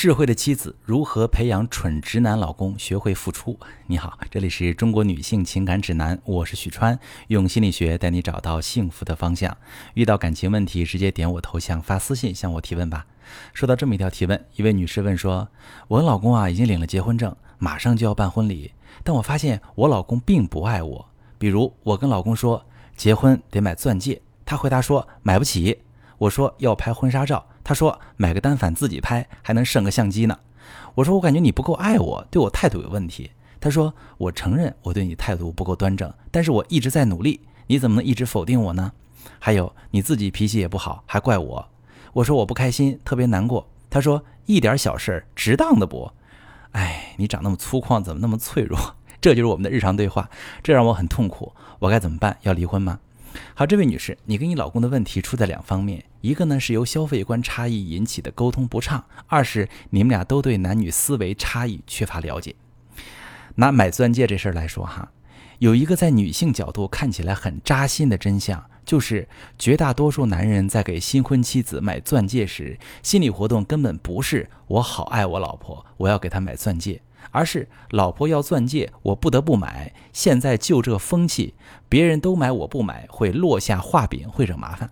[0.00, 3.58] 智慧的妻子如何培养蠢直男老公学会付出？
[3.86, 9.54] 你好，这里是中国女性情感指南，我是许川，用心理学带你找到幸福的方向。
[9.92, 13.04] 遇到感情问题，直接点我头像发私信向我提问吧。
[13.52, 15.46] 收到这么一条提问，一位女士问说
[15.88, 18.72] ：“我老公啊已经领了结婚证，马上就要办婚礼，
[19.04, 21.10] 但我发现我老公并不爱我。
[21.36, 22.64] 比如我跟老公说
[22.96, 25.78] 结婚得买钻戒，他回答说买不起。
[26.16, 30.38] 我说要拍婚纱照。”他说：“买个单反自己拍，还能剩个相机呢。”
[30.96, 33.30] 我说：“我感觉你不够爱我，对我态度有问题。”
[33.60, 37.40] 他说：“我承认我对你态度不够端正，但是我一直在努力。
[37.66, 38.92] 你怎么能一直否定我呢？
[39.38, 41.68] 还有你自己脾气也不好，还怪我。”
[42.14, 46.10] 我说：“我不开心，特别难过。”他说：“一点小事值当的不？
[46.72, 48.78] 哎，你长那么粗犷，怎么那么脆弱？”
[49.20, 50.30] 这就是我们的日常对话，
[50.62, 51.52] 这让我很痛苦。
[51.78, 52.38] 我该怎么办？
[52.42, 52.98] 要离婚吗？
[53.54, 62.54] 好，这位女士，你跟你老公的问题出在两方面，一个呢是由消费观差异引起的沟通不畅，二是你们俩都对男女思维差异缺乏了解。
[63.56, 65.10] 拿买钻戒这事儿来说哈，
[65.58, 77.02] 有一个在女性角度看起来很扎心的真相，就是绝大多数男人在给新婚妻子买钻戒时，心理活动根本不是我好爱我老婆，我要给她买钻戒。
[77.32, 79.92] 而是老婆要钻戒，我不得不买。
[80.12, 81.54] 现在就这风气，
[81.88, 84.90] 别人都买我不买，会落下画饼，会惹麻烦。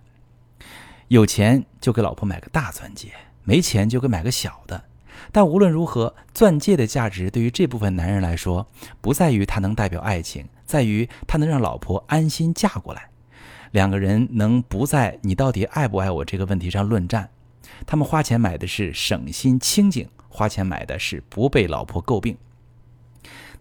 [1.09, 3.11] 有钱就给老婆买个大钻戒，
[3.43, 4.83] 没钱就给买个小的。
[5.31, 8.67] 但无论如何，钻戒的价值对于这部分男人来说，
[9.01, 13.09] 不在于它能代表爱情，在于它能让老婆安心嫁过来。
[13.71, 17.31] 两个人能不在你到底爱不爱我这个问题上论战，
[17.87, 20.07] 他们花钱买的是省心清静。
[20.27, 22.37] 花钱买的是不被老婆诟病。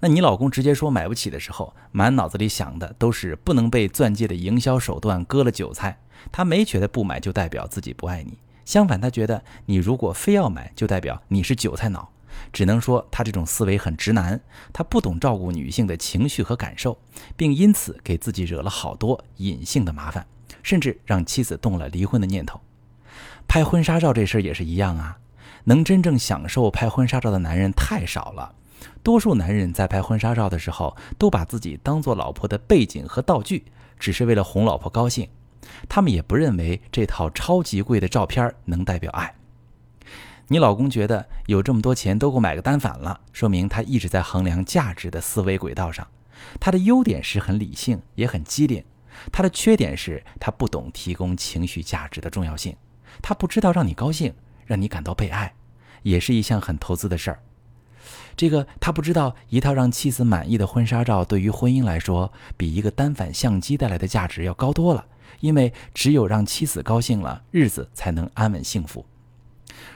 [0.00, 5.98] 那你老公直接说买不起的时候，满脑子里想的都是不能被钻戒的营销手段割了韭菜。
[6.30, 12.10] 他没觉得不买就代表自己不爱你，相反，他觉得你如果非要买，就代表你是韭菜脑。
[12.52, 14.41] 只能说他这种思维很直男，
[14.72, 16.97] 他不懂照顾女性的情绪和感受，
[17.36, 20.26] 并因此给自己惹了好多隐性的麻烦，
[20.62, 22.60] 甚至让妻子动了离婚的念头。
[23.48, 25.19] 拍婚纱照这事儿也是一样啊。
[25.64, 28.54] 能真正享受拍婚纱照的男人太少了，
[29.03, 33.64] 多数男人在拍婚纱照的时候，都把自己当做老婆的背景和道具，
[33.98, 35.28] 只是为了哄老婆高兴。
[35.89, 39.34] 他们也不认为这套超级贵的照片能代表爱。
[40.49, 46.06] 你老公觉得有这么多钱都够买个单反了，说明他一直在衡量价值的思维轨道上。
[46.59, 48.83] 他的优点是很理性，也很机灵；
[49.31, 52.75] 他的缺点是他不懂提供情绪价值的重要性，
[53.21, 54.33] 他不知道让你高兴，
[54.65, 55.55] 让你感到被爱。
[56.03, 57.41] 也是一项很投资的事儿。
[58.37, 65.05] 这个他不知道，一套让妻子满意的婚纱照，对于婚姻来说，比一个单反相机带来的价值要高多了。
[65.41, 69.04] 因为只有让妻子高兴了，日子才能安稳幸福。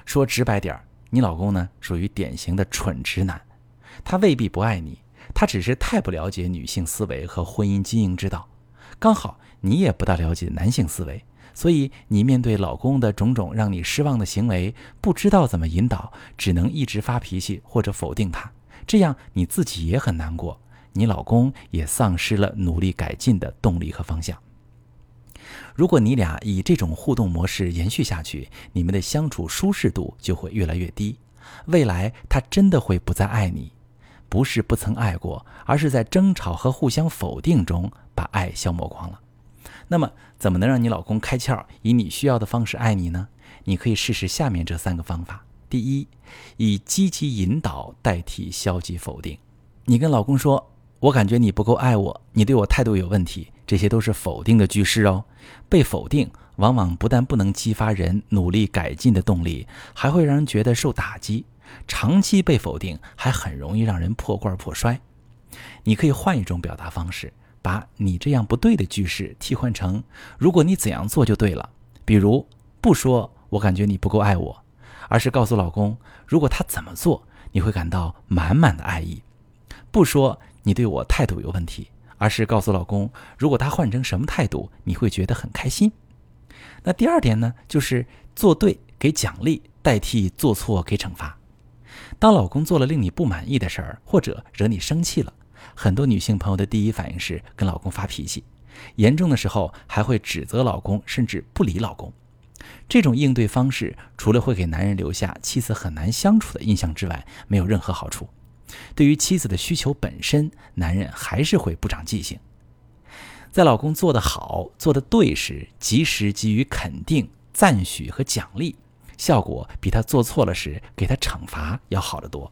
[0.05, 3.41] 说直白点儿，你老公呢，属于典型的蠢直男。
[4.05, 4.99] 他未必不爱你，
[5.35, 8.49] 他只是太不了解女性思维和婚姻经营之道。
[8.99, 11.25] 刚好你也不大了解男性思维。
[11.55, 18.51] 所以，你面对老公的种种让你失望的行为，不知道怎么引导，只能一直发脾气或者否定他，
[18.87, 20.59] 这样你自己也很难过，
[20.95, 24.35] 你老公也丧失了努力改进的动力和方向。
[25.75, 31.19] 如果你俩以这种互动模式延续下去，你们的相处舒适度就会越来越低，
[31.67, 33.73] 未来他真的会不再爱你，
[34.29, 39.21] 不是不曾爱过，而是在争吵和互相否定中把爱消磨光了。
[39.89, 43.29] 那么，怎么能让你老公开窍，以你需要的方式爱你呢？
[43.65, 45.45] 你可以试试下面这三个方法。
[45.69, 46.07] 第一，
[46.57, 49.39] 以积极引导代替消极否定。
[49.85, 50.71] 你跟老公说
[51.01, 55.25] ：“我感觉你不够爱我，你对我态度有问题。”这些都是否定的句式哦。
[55.71, 61.47] 被否定往往不但不能激发人努力改进的动力，还会让人觉得受打击。
[61.89, 65.01] 长期被否定，还很容易让人破罐破摔。
[65.85, 67.33] 你可以换一种表达方式。
[67.63, 70.03] 把你这样不对的句式替换成
[70.37, 71.71] “如果你怎样做就对了”，
[72.05, 72.45] 比如
[72.81, 74.65] 不说“我感觉你不够爱我”，
[75.09, 75.97] 而是告诉老公，
[76.27, 77.23] 如果他怎么做，
[77.53, 79.23] 你会感到满满的爱意；
[79.93, 81.87] 不说你对我态度有问题，
[82.23, 85.91] 而是告诉老公，如果他换成什么态度，你会觉得很开心。
[86.85, 91.37] 那第二点呢，就是做对给奖励代替做错给惩罚。
[92.21, 95.33] 当老公做了令你不满意的事儿，或者惹你生气了。
[95.75, 98.45] 很多女性朋友的第一反应是跟老公发脾气，
[98.95, 102.13] 严重的时候还会指责老公，甚至不理老公。
[102.89, 108.29] 这种应对方式除了会给男人留下妻子很难相处的印象之外，没有任何好处。
[108.95, 112.39] 对于妻子的需求本身，男人还是会不长记性。
[113.51, 118.75] 在老公做得好、做得对时，及时给予肯定、赞许和奖励，
[119.19, 122.51] 效果比他做错了时给他惩罚要好得多。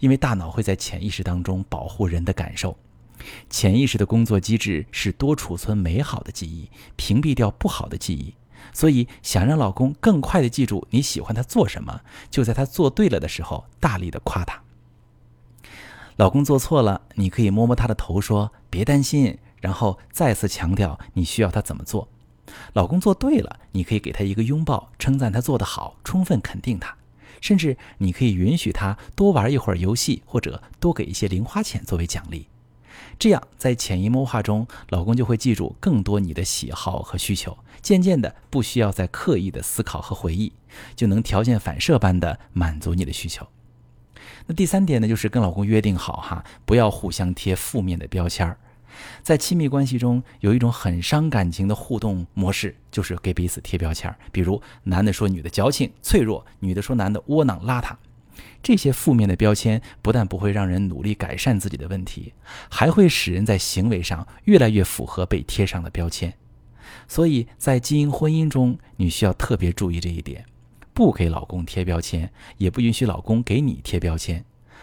[0.00, 2.76] 因为大脑会在潜意识当中保护人的感受，
[3.48, 8.34] 潜意识的工作机制是多储存美好的记忆，屏蔽掉不好的记忆。
[8.72, 12.00] 所以，想让老公更快地记住你喜欢他做什么，
[12.30, 14.60] 就在他做对了的时候大力地夸他。
[16.16, 22.08] 老公做错了，你可以摸摸他的头，说别担心，然后再次强调你需要他怎么做。
[22.72, 26.96] 老公做对了，你可以给他一个拥抱，称赞他做得好，充分肯定他。
[27.42, 32.48] 甚至你可以允许他多玩一会儿游戏，或者多给一些零花钱作为奖励。
[33.18, 37.58] 这样，在潜移默化中，老公就会记住更多你的喜好和需求。
[37.82, 40.54] 渐渐的，不需要再刻意的思考和回忆，
[40.94, 43.46] 就能条件反射般的满足你的需求。
[44.46, 48.58] 那第三点呢，就是跟老公约定好哈，不要互相贴负面的标签儿。
[49.22, 54.16] 在亲密关系中，有一种很伤感情的互动模式，就是给彼此贴标签儿。
[54.32, 57.94] 比如，男的说女的矫情脆弱，女的说男的窝囊邋遢。
[58.62, 62.32] 这些负面的标签不但不会让人努力改善自己的问题，
[62.70, 66.32] 还会使人在行为上越来越符合被贴上的标签。
[67.06, 70.44] 所以在经营婚姻中，你需要特别注意这一点：
[70.96, 74.42] 不给老公贴标签，也不允许老公给你贴标签。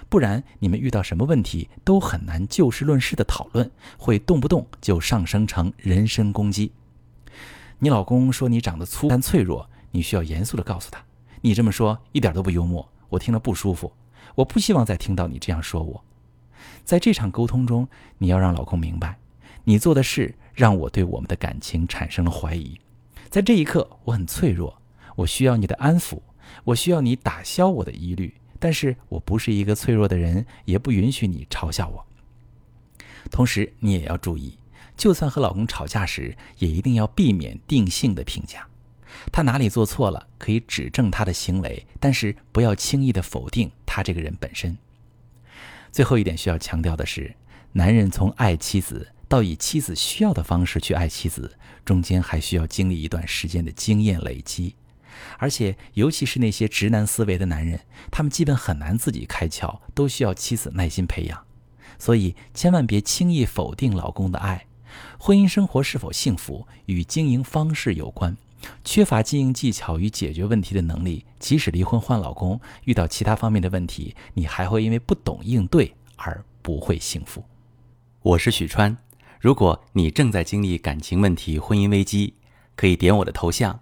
[0.10, 6.72] 不然，你们遇到什么问题都很难就事论事的讨论，会动不动就上升成人身攻击。
[7.80, 11.04] 你老公说你长得粗但脆弱，你需要严肃的告诉他：
[11.42, 13.92] 你这么说一点都不幽默，我听了不舒服，
[14.36, 16.04] 我不希望再听到你这样说我。
[16.84, 17.88] 在这场沟通中，
[18.20, 19.18] 你要让老公明白，
[19.64, 22.80] 你做的事让我对我们的感情产生了怀疑。
[23.32, 24.80] 在这一刻，我很脆弱，
[25.16, 26.22] 我需要你的安抚，
[26.64, 28.34] 我需要你打消我的疑虑。
[28.60, 32.06] 但是我不是一个脆弱的人，也不允许你嘲笑我。
[33.30, 34.58] 同时，你也要注意，
[34.96, 38.66] 就算和老公吵架时，也一定要避免定性的评价。
[39.32, 44.78] 他哪里做错了，可以指正他的行为，但是不要轻易的否定他这个人本身。
[45.92, 47.36] 最后一点需要强调的是，
[47.74, 54.76] 男人从爱妻子到以妻子需要的方式去爱妻子，中间还需要经历一段时间的经验累积。
[55.38, 57.80] 而且，尤其是那些直男思维的男人，
[58.12, 61.46] 他们基本很难自己开窍，都需要妻子耐心培养。
[61.98, 64.66] 所以，千万别轻易否定老公的爱。
[65.18, 68.38] 婚姻生活是否幸福与经营方式有关。
[68.84, 77.44] 缺乏经营技巧与解决问题的能力，即使离婚换老公，遇到其他方面的问题，你还会因为不懂应对而不会幸福。
[78.22, 78.96] 我是许川，
[79.42, 82.36] 如果你正在经历感情问题、婚姻危机，
[82.76, 83.82] 可以点我的头像。